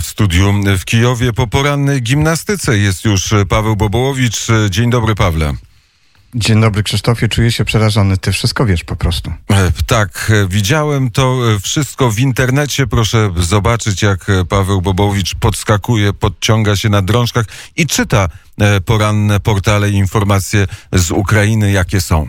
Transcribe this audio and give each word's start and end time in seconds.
W 0.00 0.06
studiu 0.06 0.52
w 0.78 0.84
Kijowie 0.84 1.32
po 1.32 1.46
porannej 1.46 2.02
gimnastyce 2.02 2.78
jest 2.78 3.04
już 3.04 3.34
Paweł 3.48 3.76
Bobołowicz. 3.76 4.46
Dzień 4.70 4.90
dobry, 4.90 5.14
Pawle. 5.14 5.54
Dzień 6.34 6.60
dobry 6.60 6.82
Krzysztofie, 6.82 7.28
czuję 7.28 7.52
się 7.52 7.64
przerażony. 7.64 8.16
Ty 8.16 8.32
wszystko 8.32 8.66
wiesz 8.66 8.84
po 8.84 8.96
prostu. 8.96 9.32
E, 9.50 9.72
Tak, 9.86 10.32
e, 10.34 10.48
widziałem 10.48 11.10
to 11.10 11.38
e, 11.54 11.60
wszystko 11.60 12.10
w 12.10 12.18
internecie. 12.18 12.86
Proszę 12.86 13.30
zobaczyć, 13.36 14.02
jak 14.02 14.26
Paweł 14.48 14.82
Bobowicz 14.82 15.34
podskakuje, 15.34 16.12
podciąga 16.12 16.76
się 16.76 16.88
na 16.88 17.02
drążkach 17.02 17.46
i 17.76 17.86
czyta 17.86 18.28
poranne 18.84 19.40
portale 19.40 19.90
i 19.90 19.94
informacje 19.94 20.66
z 20.92 21.10
Ukrainy, 21.10 21.72
jakie 21.72 22.00
są. 22.00 22.28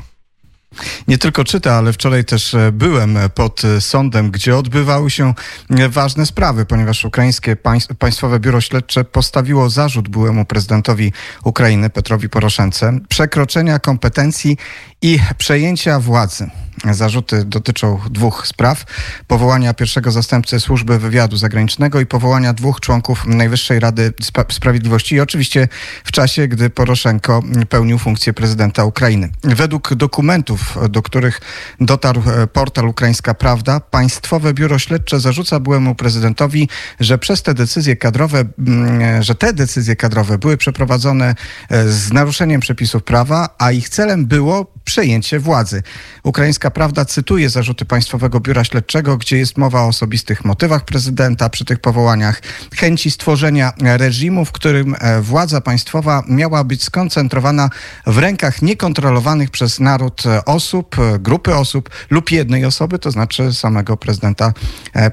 Nie 1.07 1.17
tylko 1.17 1.43
czyta, 1.43 1.73
ale 1.73 1.93
wczoraj 1.93 2.25
też 2.25 2.53
e, 2.53 2.71
byłem 2.71 3.17
pod 3.35 3.65
e, 3.65 3.81
sądem, 3.81 4.31
gdzie 4.31 4.57
odbywały 4.57 5.11
się 5.11 5.33
e, 5.69 5.89
ważne 5.89 6.25
sprawy, 6.25 6.65
ponieważ 6.65 7.05
ukraińskie 7.05 7.55
państw, 7.55 7.95
Państwowe 7.95 8.39
Biuro 8.39 8.61
Śledcze 8.61 9.03
postawiło 9.03 9.69
zarzut 9.69 10.07
byłemu 10.09 10.45
prezydentowi 10.45 11.13
Ukrainy, 11.43 11.89
Petrowi 11.89 12.29
Poroszence, 12.29 12.99
przekroczenia 13.09 13.79
kompetencji 13.79 14.57
i 15.03 15.19
przejęcia 15.37 15.99
władzy. 15.99 16.49
Zarzuty 16.91 17.45
dotyczą 17.45 17.99
dwóch 18.09 18.47
spraw: 18.47 18.83
powołania 19.27 19.73
pierwszego 19.73 20.11
zastępcy 20.11 20.59
służby 20.59 20.99
wywiadu 20.99 21.37
zagranicznego 21.37 21.99
i 21.99 22.05
powołania 22.05 22.53
dwóch 22.53 22.79
członków 22.79 23.25
Najwyższej 23.27 23.79
Rady 23.79 24.13
Sprawiedliwości. 24.51 25.15
I 25.15 25.19
oczywiście 25.19 25.67
w 26.03 26.11
czasie, 26.11 26.47
gdy 26.47 26.69
Poroszenko 26.69 27.41
pełnił 27.69 27.97
funkcję 27.97 28.33
prezydenta 28.33 28.83
Ukrainy. 28.83 29.29
Według 29.43 29.93
dokumentów, 29.93 30.77
do 30.89 31.01
których 31.01 31.41
dotarł 31.81 32.21
e, 32.27 32.47
portal 32.47 32.87
Ukraińska 32.87 33.33
Prawda, 33.33 33.79
Państwowe 33.79 34.53
Biuro 34.53 34.79
Śledcze 34.79 35.19
zarzuca 35.19 35.59
byłemu 35.59 35.95
prezydentowi, 35.95 36.69
że 36.99 37.17
przez 37.17 37.43
te 37.43 37.53
decyzje 37.53 37.95
kadrowe, 37.95 38.43
mm, 38.59 39.23
że 39.23 39.35
te 39.35 39.53
decyzje 39.53 39.95
kadrowe 39.95 40.37
były 40.37 40.57
przeprowadzone 40.57 41.35
e, 41.69 41.87
z 41.87 42.13
naruszeniem 42.13 42.61
przepisów 42.61 43.03
prawa, 43.03 43.49
a 43.57 43.71
ich 43.71 43.89
celem 43.89 44.25
było 44.25 44.73
przejęcie 44.85 45.39
władzy. 45.39 45.83
Ukraińska 46.23 46.71
Prawda 46.71 47.05
cytuje 47.05 47.49
zarzuty 47.49 47.85
Państwowego 47.85 48.39
Biura 48.39 48.63
Śledczego, 48.63 49.17
gdzie 49.17 49.37
jest 49.37 49.57
mowa 49.57 49.81
o 49.81 49.87
osobistych 49.87 50.45
motywach 50.45 50.85
prezydenta 50.85 51.49
przy 51.49 51.65
tych 51.65 51.79
powołaniach, 51.79 52.41
chęci 52.75 53.11
stworzenia 53.11 53.73
reżimu, 53.81 54.45
w 54.45 54.51
którym 54.51 54.95
e, 54.99 55.21
władza 55.21 55.61
państwowa 55.61 56.23
miała 56.27 56.63
być 56.63 56.83
skoncentrowana 56.83 57.69
w 58.07 58.17
rękach 58.17 58.61
niekontrolowanych 58.61 59.49
przez 59.49 59.79
naród 59.79 60.25
e, 60.25 60.45
osób, 60.45 60.99
e, 60.99 61.19
grupy 61.19 61.55
osób 61.55 61.89
lub 62.09 62.31
jednej 62.31 62.65
osoby, 62.65 62.99
to 62.99 63.11
znaczy 63.11 63.53
samego 63.53 63.97
prezydenta 63.97 64.53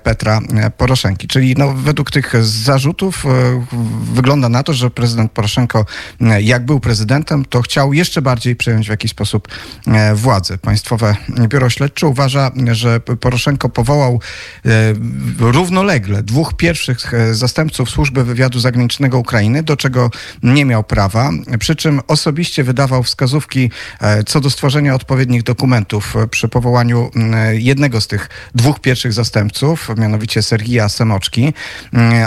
Petra 0.02 0.40
Poroszenki. 0.76 1.28
Czyli 1.28 1.54
no, 1.58 1.74
według 1.74 2.10
tych 2.10 2.44
zarzutów 2.44 3.24
wygląda 4.12 4.48
na 4.48 4.62
to, 4.62 4.72
że 4.72 4.90
prezydent 4.90 5.32
Poroszenko, 5.32 5.86
jak 6.40 6.64
był 6.64 6.80
prezydentem, 6.80 7.44
to 7.44 7.62
chciał 7.62 7.92
jeszcze 7.92 8.22
bardziej 8.22 8.56
przejąć 8.56 8.86
w 8.86 8.90
jakiś 8.90 9.10
sposób 9.10 9.48
e, 9.86 10.14
władzę. 10.14 10.58
Państwowe 10.58 11.16
Biuro 11.48 11.70
Śledcze 11.70 12.06
uważa, 12.06 12.50
że 12.72 13.00
Poroszenko 13.00 13.68
powołał 13.68 14.20
e, 14.66 14.70
równolegle 15.38 16.22
dwóch 16.22 16.56
pierwszych 16.56 17.14
e, 17.14 17.34
zastępców 17.34 17.90
służby 17.90 18.24
wywiadu 18.24 18.60
zagranicznego 18.60 19.18
Ukrainy, 19.18 19.62
do 19.62 19.76
czego 19.76 20.10
nie 20.42 20.64
miał 20.64 20.84
prawa, 20.84 21.30
przy 21.58 21.76
czym 21.76 22.00
osobiście 22.06 22.64
wydawał 22.64 23.02
wskazówki 23.02 23.70
co 24.26 24.40
do 24.40 24.50
stworzenia 24.50 24.94
odpowiednich 24.94 25.42
dokumentów 25.42 26.14
przy 26.30 26.48
powołaniu 26.48 27.10
jednego 27.52 28.00
z 28.00 28.06
tych 28.06 28.28
dwóch 28.54 28.80
pierwszych 28.80 29.12
zastępców, 29.12 29.88
mianowicie 29.96 30.42
Sergija 30.42 30.88
Semoczki. 30.88 31.54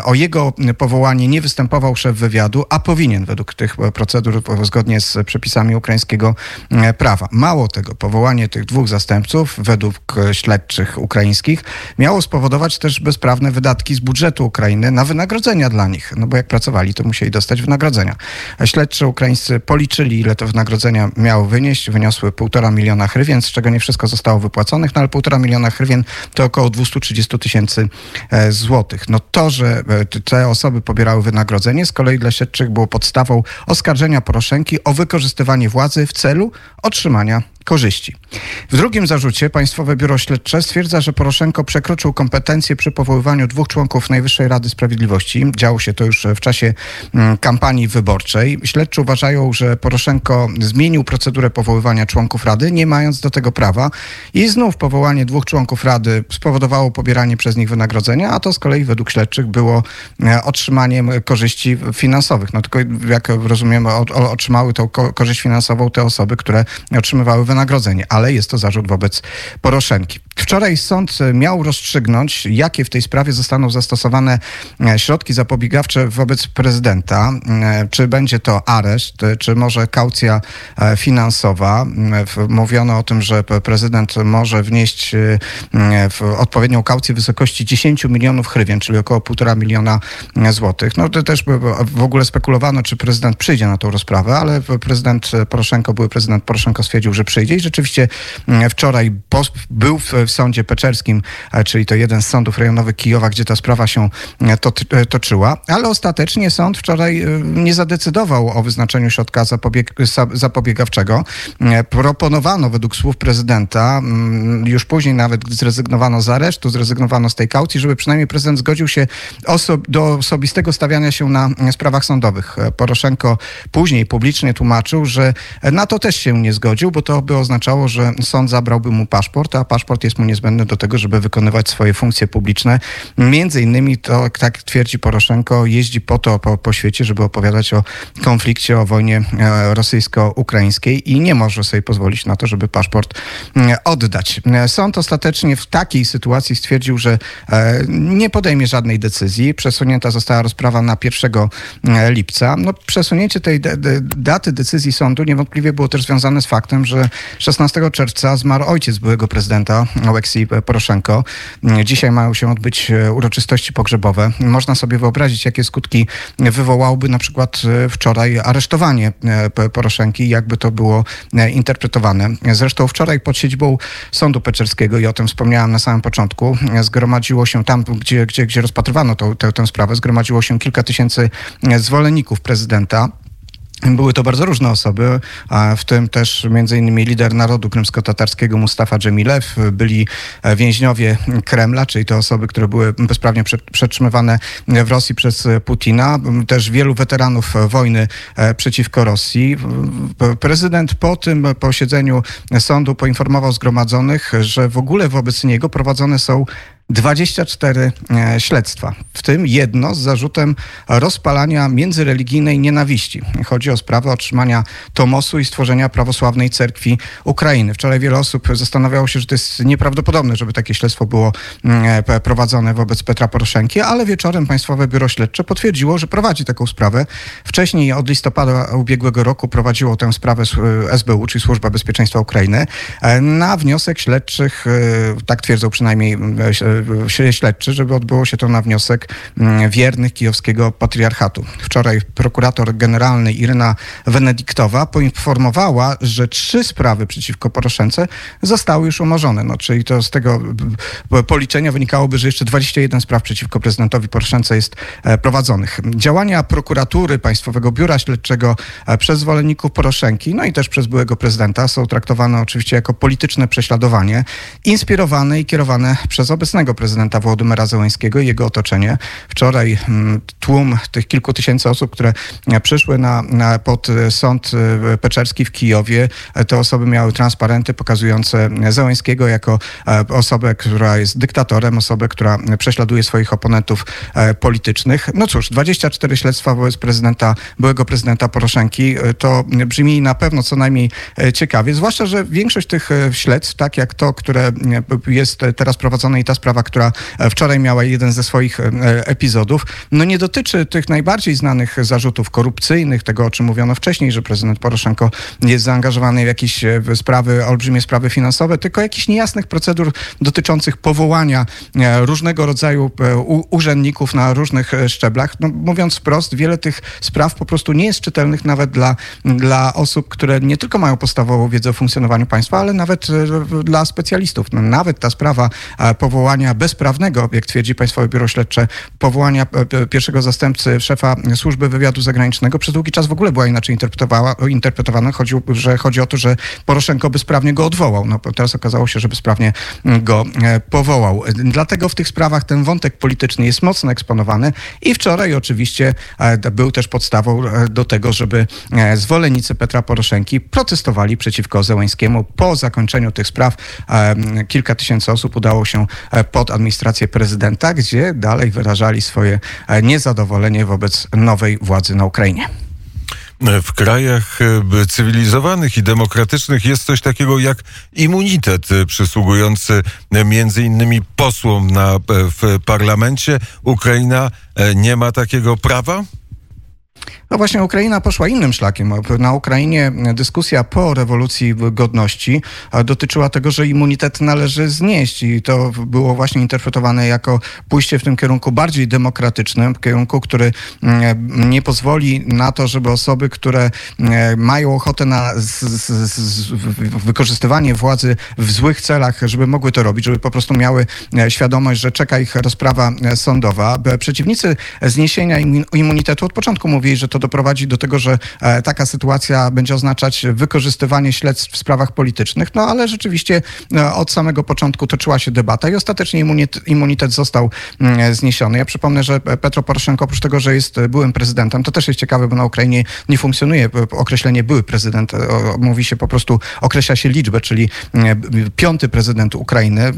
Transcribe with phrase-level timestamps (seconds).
[0.04, 5.76] O jego powołanie nie występował szef wywiadu, a powinien według tych procedur zgodnie z przepisami
[5.76, 6.36] ukraińskiego
[6.72, 6.94] e,
[7.32, 11.64] Mało tego, powołanie tych dwóch zastępców według e, śledczych ukraińskich
[12.00, 16.48] miało spowodować też bezprawne wydatki z budżetu Ukrainy na wynagrodzenia dla nich, no bo jak
[16.48, 18.16] pracowali, to musieli dostać wynagrodzenia.
[18.58, 23.70] A Śledczy ukraińscy policzyli, ile to wynagrodzenia miało wynieść, wyniosły półtora miliona hrywien, z czego
[23.70, 26.04] nie wszystko zostało wypłaconych, no ale półtora miliona hrywien
[26.34, 27.90] to około 230 tysięcy
[28.30, 29.10] e, złotych.
[29.10, 34.22] No to, że e, te osoby pobierały wynagrodzenie, z kolei dla śledczych było podstawą oskarżenia
[34.22, 36.52] Poroszenki o wykorzystywanie władzy w celu
[36.84, 37.42] otrzymania zatrzymania.
[37.64, 38.16] Korzyści.
[38.72, 44.10] W drugim zarzucie Państwowe Biuro Śledcze stwierdza, że Poroszenko przekroczył kompetencje przy powoływaniu dwóch członków
[44.10, 45.46] Najwyższej Rady Sprawiedliwości.
[45.58, 46.74] Działo się to już w czasie
[47.14, 48.60] mm, kampanii wyborczej.
[48.64, 53.92] Śledczy uważają, że Poroszenko zmienił procedurę powoływania członków Rady, nie mając do tego prawa
[54.34, 58.84] i znów powołanie dwóch członków Rady spowodowało pobieranie przez nich wynagrodzenia, a to z kolei
[58.84, 59.84] według śledczych było
[60.24, 62.54] e, otrzymaniem korzyści finansowych.
[62.54, 66.66] No tylko jak rozumiem, o- o- otrzymały tą ko- korzyść finansową te osoby, które
[66.98, 69.22] otrzymywały wynagrodzenie, ale jest to zarzut wobec
[69.62, 70.20] Poroszenki.
[70.36, 74.40] Wczoraj sąd e, miał rozstrzygnąć, jakie w tej sprawie zostaną zastosowane
[74.82, 77.32] e, środki zapobiegawcze wobec prezydenta.
[77.50, 80.42] E, Czy będzie to areszt, czy może kaucja
[80.98, 81.86] finansowa.
[82.50, 85.16] Mówiono o tym, że prezydent może wnieść
[86.10, 90.00] w odpowiednią kaucję w wysokości 10 milionów hrywien, czyli około 1,5 miliona
[90.52, 90.98] złotych.
[90.98, 91.44] No to też
[91.88, 96.84] w ogóle spekulowano, czy prezydent przyjdzie na tą rozprawę, ale prezydent Poroszenko, były prezydent Poroszenko
[96.84, 98.08] stwierdził, że przyjdzie i rzeczywiście
[98.70, 99.12] wczoraj
[99.70, 101.22] był w, w sądzie peczerskim,
[101.66, 104.10] czyli to jeden z sądów rejonowych Kijowa, gdzie ta sprawa się
[104.42, 104.58] e,
[105.00, 111.24] e, toczyła, ale ostatecznie sąd wczoraj e, nie zadecydował o wyznaczeniu środka zapobieg- za- zapobiegawczego.
[111.90, 117.80] Proponowano według słów prezydenta, mm, już później nawet zrezygnowano z aresztu, zrezygnowano z tej kaucji,
[117.80, 119.08] żeby przynajmniej prezydent zgodził się
[119.48, 122.56] oso- do osobistego stawiania się na sprawach sądowych.
[122.78, 123.38] Poroszenko
[123.72, 125.34] później publicznie tłumaczył, że
[125.72, 129.56] na to też się nie zgodził, bo to by oznaczało, że sąd zabrałby mu paszport,
[129.56, 132.80] a paszport jest mu niezbędny do tego, żeby wykonywać swoje funkcje publiczne.
[133.18, 137.84] Między innymi to, tak twierdzi Poroszenko, jeździ po to po, po świecie, żeby opowiadać o
[138.24, 143.20] konflikcie, o wojnie e, rosyjsko-ukraińskiej i nie może sobie pozwolić na to, żeby paszport
[143.56, 144.42] mm, oddać.
[144.46, 149.54] E, Sąd ostatecznie w takiej sytuacji stwierdził, że e, nie podejmie żadnej decyzji.
[149.54, 151.32] Przesunięta została rozprawa na 1
[151.88, 152.56] e, lipca.
[152.58, 153.60] No, przesunięcie tej
[154.18, 157.10] daty decyzji sądu niewątpliwie było też związane z faktem, że
[157.40, 161.24] 16 czerwca zmarł ojciec byłego prezydenta Aleksii Poroszenko.
[161.84, 164.32] Dzisiaj mają się odbyć uroczystości pogrzebowe.
[164.40, 166.08] Można sobie wyobrazić, jakie skutki
[166.40, 169.14] wywołałoby na przykład wczoraj aresztowanie
[169.74, 171.04] Poroszenki, jakby to było
[171.52, 172.30] interpretowane.
[172.52, 173.78] Zresztą wczoraj pod siedzibą
[174.12, 178.62] Sądu Peczerskiego, i o tym wspomniałam na samym początku, zgromadziło się tam, gdzie, gdzie, gdzie
[178.62, 181.30] rozpatrywano tę, tę sprawę, zgromadziło się kilka tysięcy
[181.78, 183.10] zwolenników prezydenta.
[183.86, 185.20] Były to bardzo różne osoby,
[185.78, 187.00] w tym też m.in.
[187.00, 190.08] lider narodu krymsko-tatarskiego Mustafa Dżemilew, byli
[190.56, 196.94] więźniowie Kremla, czyli to osoby, które były bezprawnie przetrzymywane w Rosji przez Putina, też wielu
[196.94, 199.58] weteranów wojny e, przeciwko Rosji.
[200.40, 202.24] Prezydent po tym posiedzeniu
[202.60, 206.46] sądu poinformował zgromadzonych, że w ogóle wobec niego prowadzone są
[206.94, 210.56] 24 e, śledztwa, w tym jedno z zarzutem
[210.88, 213.22] rozpalania międzyreligijnej nienawiści.
[213.46, 214.64] Chodzi o sprawę otrzymania
[214.94, 217.74] Tomosu i stworzenia prawosławnej cerkwi Ukrainy.
[217.74, 221.32] Wczoraj wiele osób zastanawiało się, że to jest nieprawdopodobne, żeby takie śledztwo było
[221.66, 226.68] mm, e, prowadzone wobec Petra Poroszenki, ale wieczorem Państwowe Biuro Śledcze potwierdziło, że prowadzi taką
[226.68, 227.06] sprawę.
[227.44, 230.44] Wcześniej od listopada ubiegłego roku prowadziło tę sprawę
[230.98, 232.66] SBU, czyli Służba Bezpieczeństwa Ukrainy,
[233.02, 234.66] e, na wniosek śledczych,
[235.26, 236.18] tak twierdzą przynajmniej
[237.32, 241.46] śledczy, żeby odbyło się to na wniosek mm, wiernych kijowskiego patriarchatu.
[241.60, 243.76] Wczoraj prokurator generalny Iryna
[244.06, 248.08] Wenedyktowa poinformowała, że trzy sprawy przeciwko Poroszence
[248.42, 249.44] zostały już umorzone.
[249.44, 250.42] No, czyli to z tego
[251.28, 255.80] policzenia wynikałoby, że jeszcze 21 spraw przeciwko prezydentowi Poroszence jest e, prowadzonych.
[255.96, 258.56] Działania prokuratury Państwowego Biura Śledczego
[258.88, 263.48] e, przez zwolenników Poroszenki, no i też przez byłego prezydenta są traktowane oczywiście jako polityczne
[263.48, 264.24] prześladowanie,
[264.66, 268.98] inspirowane i kierowane przez obecnego prezydenta Władimira Zełańskiego i jego otoczenie.
[269.30, 272.14] Wczoraj mm, tłum tych kilku tysięcy osób, które
[272.48, 274.52] e, przyszły na, na, pod sąd
[274.94, 279.60] e, Peczerski w Kijowie, e, te osoby miały transparenty pokazujące Zełańskiego jako
[280.10, 283.86] osobę, która jest dyktatorem, osobę, która prześladuje swoich oponentów
[284.40, 285.10] politycznych.
[285.14, 290.92] No cóż, 24 śledztwa wobec prezydenta, byłego prezydenta Poroszenki, to brzmi na pewno co najmniej
[291.34, 294.52] ciekawie, zwłaszcza, że większość tych śledztw, tak jak to, które
[295.08, 298.72] jest teraz prowadzone i ta sprawa, która e, wczoraj miała jeden ze swoich e,
[299.08, 304.22] epizodów, no nie dotyczy tych najbardziej znanych zarzutów korupcyjnych, tego o czym mówiono wcześniej, że
[304.22, 305.12] prezydent Poroszenko
[305.42, 309.92] jest zaangażowany w jakieś e, sprawy, olbrzymie sprawy finansowe, tylko jakichś niejasnych procedur
[310.22, 311.46] dotyczących powołania
[312.02, 312.92] różnego rodzaju
[313.50, 315.40] urzędników na różnych szczeblach.
[315.40, 318.96] No, mówiąc wprost, wiele tych spraw po prostu nie jest czytelnych nawet dla,
[319.26, 323.08] dla osób, które nie tylko mają podstawową wiedzę o funkcjonowaniu państwa, ale nawet
[323.64, 324.48] dla specjalistów.
[324.54, 325.50] No, nawet ta sprawa
[326.00, 328.68] powołania bezprawnego, jak twierdzi Państwowe Biuro Śledcze,
[329.00, 329.46] powołania
[329.82, 333.78] e, pierwszego zastępcy szefa Służby Wywiadu Zagranicznego przez długi czas w ogóle była inaczej
[334.50, 335.12] interpretowana.
[335.50, 336.36] Że chodzi o to, że
[336.66, 338.06] Poroszenko bezprawnie go odwołał.
[338.06, 339.54] No, teraz okazało się, że bezprawnie
[339.86, 341.24] go e, powołał.
[341.36, 346.72] Dlatego w tych sprawach ten wątek polityczny jest mocno eksponowany i wczoraj oczywiście e, był
[346.72, 348.48] też podstawą do tego, żeby
[348.96, 352.24] zwolennicy Petra Poroszenki protestowali przeciwko Zełańskiemu.
[352.24, 353.56] Po zakończeniu tych spraw
[354.48, 355.88] kilka tysięcy osób udało się
[356.34, 362.50] pod administrację prezydenta, gdzie dalej wyrażali swoje e, niezadowolenie wobec nowej władzy na Ukrainie.
[363.64, 367.58] W krajach e, cywilizowanych i demokratycznych jest coś takiego jak
[367.94, 369.84] immunitet e, przysługujący
[370.26, 373.40] między innymi posłom na, w parlamencie.
[373.64, 374.32] Ukraina
[374.76, 376.04] nie ma takiego prawa?
[377.34, 378.94] No właśnie Ukraina poszła innym szlakiem.
[379.20, 382.42] Na Ukrainie dyskusja po rewolucji godności
[382.86, 387.40] dotyczyła tego, że immunitet należy znieść i to było właśnie interpretowane jako
[387.70, 390.52] pójście w tym kierunku bardziej demokratycznym, w kierunku, który
[390.84, 396.52] mm, nie pozwoli na to, żeby osoby, które mm, mają ochotę na z, z, z,
[397.06, 400.86] wykorzystywanie władzy w złych celach, żeby mogły to robić, żeby po prostu miały
[401.18, 403.78] e, świadomość, że czeka ich rozprawa e, sądowa.
[404.00, 405.40] Przeciwnicy zniesienia
[405.74, 410.26] immunitetu od początku mówili, że to doprowadzi do tego, że e, taka sytuacja będzie oznaczać
[410.34, 412.56] wykorzystywanie śledztw w sprawach politycznych.
[412.56, 413.42] No ale rzeczywiście
[413.76, 416.26] e, od samego początku toczyła się debata i ostatecznie
[416.68, 417.50] immunitet, został
[417.82, 418.58] mm, zniesiony.
[418.58, 422.28] Ja przypomnę, że Petro Poroszenko oprócz tego, że jest byłym prezydentem, to też jest ciekawe,
[422.28, 425.12] bo na Ukrainie nie funkcjonuje określenie były prezydent.
[425.60, 428.22] Mówi się po prostu, określa się liczbę, czyli mm,
[428.56, 429.92] piąty prezydent Ukrainy.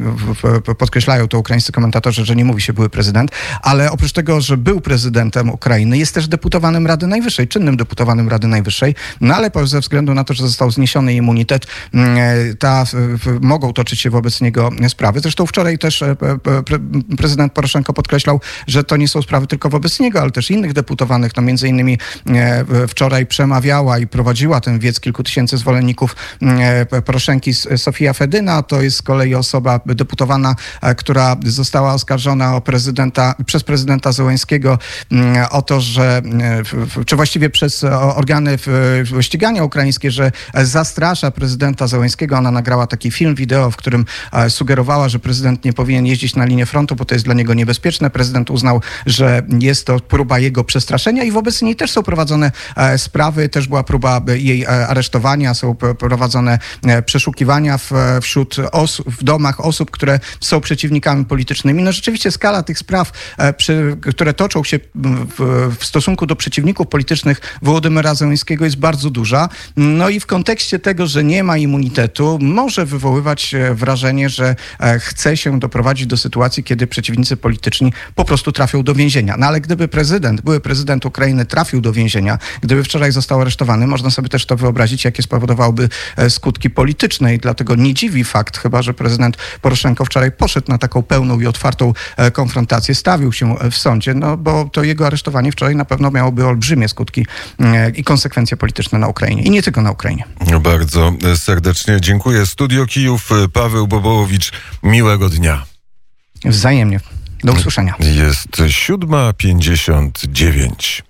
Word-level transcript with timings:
Podkreślają 0.78 1.28
to 1.28 1.40
ukraińscy 1.40 1.72
komentatorzy, 1.72 2.26
że 2.26 2.36
nie 2.36 2.46
mówi 2.46 2.62
się 2.62 2.74
były 2.74 2.90
prezydent, 2.90 3.32
ale 3.62 3.92
oprócz 3.92 4.12
tego, 4.12 4.42
że 4.42 4.58
był 4.58 4.82
prezydentem 4.82 5.50
Ukrainy, 5.50 5.98
jest 5.98 6.14
też 6.14 6.28
deputowanym 6.28 6.88
Rady 6.88 7.08
Najwyższej, 7.08 7.15
czynnym 7.50 7.78
deputowanym 7.78 8.30
Rady 8.30 8.48
Najwyższej, 8.48 8.96
no 9.22 9.36
ale 9.36 9.52
ze 9.64 9.80
względu 9.80 10.14
na 10.14 10.24
to, 10.24 10.34
że 10.34 10.48
został 10.48 10.72
zniesiony 10.72 11.14
immunitet, 11.14 11.68
ta, 12.60 12.84
mogą 13.42 13.74
toczyć 13.74 14.00
się 14.00 14.10
wobec 14.10 14.42
niego 14.42 14.70
sprawy. 14.88 15.20
Zresztą 15.20 15.46
wczoraj 15.46 15.78
też 15.78 16.04
prezydent 17.18 17.54
Poroszenko 17.54 17.94
podkreślał, 17.94 18.42
że 18.68 18.84
to 18.84 18.98
nie 18.98 19.08
są 19.08 19.22
sprawy 19.22 19.48
tylko 19.48 19.70
wobec 19.70 20.00
niego, 20.00 20.22
ale 20.22 20.32
też 20.32 20.52
innych 20.52 20.74
deputowanych. 20.74 21.32
No 21.38 21.44
między 21.44 21.68
innymi 21.68 21.98
wczoraj 22.88 23.26
przemawiała 23.26 24.00
i 24.00 24.08
prowadziła 24.08 24.62
ten 24.62 24.80
wiec 24.80 25.00
kilku 25.00 25.24
tysięcy 25.24 25.58
zwolenników 25.58 26.16
Poroszenki 27.06 27.54
Sofia 27.54 28.14
Fedyna. 28.14 28.64
To 28.64 28.82
jest 28.82 28.98
z 28.98 29.02
kolei 29.02 29.36
osoba 29.36 29.80
deputowana, 29.86 30.56
która 30.98 31.36
została 31.46 31.94
oskarżona 31.94 32.56
o 32.56 32.62
prezydenta, 32.62 33.36
przez 33.46 33.64
prezydenta 33.64 34.12
Zełęskiego 34.12 34.80
o 35.52 35.62
to, 35.62 35.82
że, 35.82 36.22
czy 37.06 37.16
właściwie 37.16 37.50
przez 37.50 37.84
organy 38.16 38.58
ścigania 39.22 39.64
ukraińskie, 39.64 40.12
że 40.12 40.32
zastrasza 40.54 41.32
prezydenta 41.32 41.88
Zełęskiego. 41.88 42.38
Ona 42.38 42.52
nagrała 42.52 42.88
taki 42.88 43.12
film, 43.12 43.36
wideo, 43.36 43.72
w 43.72 43.76
którym 43.76 44.06
sugerowała, 44.50 45.10
że 45.10 45.20
prezydent 45.20 45.66
nie 45.66 45.74
powinien 45.74 46.06
jeździć 46.06 46.36
na 46.36 46.46
linię 46.46 46.66
frontu, 46.66 46.96
bo 46.96 47.06
to 47.06 47.16
jest 47.16 47.26
dla 47.26 47.34
niego 47.34 47.54
niebezpieczne. 47.54 48.10
Prezydent 48.10 48.52
uznał, 48.52 48.82
że 49.06 49.44
jest 49.60 49.86
to 49.88 50.00
próba 50.00 50.40
jego 50.40 50.64
przestraszenia 50.64 51.24
i 51.24 51.32
wobec 51.32 51.62
niej 51.62 51.76
też 51.76 51.92
są 51.92 52.04
prowadzone 52.04 52.52
sprawy, 52.98 53.50
też 53.50 53.68
była 53.68 53.84
próba 53.84 54.22
jej 54.28 54.66
aresztowania, 54.68 55.54
są 55.54 55.76
prowadzone 55.76 56.60
przeszukiwania 57.06 57.80
wśród 58.22 58.56
osób, 58.72 59.10
w 59.10 59.24
domach 59.24 59.66
osób, 59.66 59.92
które 59.92 60.20
są 60.40 60.62
przeciwnikami 60.62 61.26
politycznymi. 61.26 61.84
No 61.84 61.92
rzeczywiście 61.92 62.32
skala 62.32 62.64
tych 62.64 62.80
spraw, 62.80 63.12
które 64.14 64.34
toczą 64.34 64.64
się 64.64 64.80
w 65.80 65.86
stosunku 65.86 66.26
do 66.26 66.36
przeciwników 66.36 66.85
politycznych 66.86 67.42
Wołodymyra 67.62 68.16
Zełenskiego 68.16 68.66
jest 68.66 68.78
bardzo 68.78 69.10
duża. 69.10 69.50
No 69.78 70.10
i 70.10 70.20
w 70.20 70.26
kontekście 70.26 70.80
tego, 70.80 71.08
że 71.08 71.24
nie 71.24 71.44
ma 71.44 71.58
immunitetu, 71.58 72.40
może 72.42 72.86
wywoływać 72.86 73.56
wrażenie, 73.74 74.30
że 74.30 74.56
chce 75.00 75.38
się 75.38 75.60
doprowadzić 75.60 76.08
do 76.08 76.18
sytuacji, 76.18 76.64
kiedy 76.64 76.88
przeciwnicy 76.88 77.38
polityczni 77.38 77.94
po 78.16 78.26
prostu 78.26 78.52
trafią 78.52 78.84
do 78.84 78.96
więzienia. 78.96 79.36
No 79.38 79.48
ale 79.48 79.62
gdyby 79.62 79.88
prezydent, 79.88 80.42
były 80.42 80.60
prezydent 80.60 81.06
Ukrainy 81.06 81.46
trafił 81.46 81.82
do 81.82 81.94
więzienia, 81.94 82.38
gdyby 82.62 82.84
wczoraj 82.84 83.12
został 83.12 83.42
aresztowany, 83.42 83.88
można 83.88 84.10
sobie 84.10 84.30
też 84.30 84.46
to 84.46 84.56
wyobrazić, 84.56 85.06
jakie 85.06 85.24
spowodowałoby 85.24 85.90
skutki 86.30 86.70
polityczne 86.70 87.36
i 87.36 87.38
dlatego 87.38 87.76
nie 87.76 87.94
dziwi 87.94 88.24
fakt, 88.24 88.58
chyba 88.58 88.82
że 88.82 88.94
prezydent 88.94 89.38
Poroszenko 89.62 90.06
wczoraj 90.06 90.32
poszedł 90.32 90.72
na 90.72 90.78
taką 90.78 91.04
pełną 91.04 91.40
i 91.40 91.48
otwartą 91.48 91.94
konfrontację, 92.34 92.96
stawił 92.96 93.34
się 93.34 93.56
w 93.72 93.76
sądzie, 93.76 94.14
no 94.14 94.38
bo 94.38 94.70
to 94.74 94.84
jego 94.84 95.08
aresztowanie 95.08 95.52
wczoraj 95.52 95.76
na 95.76 95.86
pewno 95.86 96.12
miałoby 96.12 96.46
olbrzymie 96.76 96.90
skutki 96.90 97.26
i 97.96 98.04
konsekwencje 98.04 98.58
polityczne 98.58 99.00
na 99.00 99.08
Ukrainie. 99.08 99.44
I 99.44 99.50
nie 99.50 99.64
tylko 99.64 99.82
na 99.82 99.92
Ukrainie. 99.92 100.24
Bardzo 100.62 101.14
serdecznie 101.36 102.02
dziękuję. 102.02 102.46
Studio 102.46 102.86
Kijów, 102.86 103.30
Paweł 103.54 103.88
Bobołowicz. 103.88 104.52
Miłego 104.84 105.30
dnia. 105.30 105.66
Wzajemnie. 106.46 107.00
Do 107.44 107.54
usłyszenia. 107.54 107.96
Jest 108.00 108.48
7.59. 108.48 111.02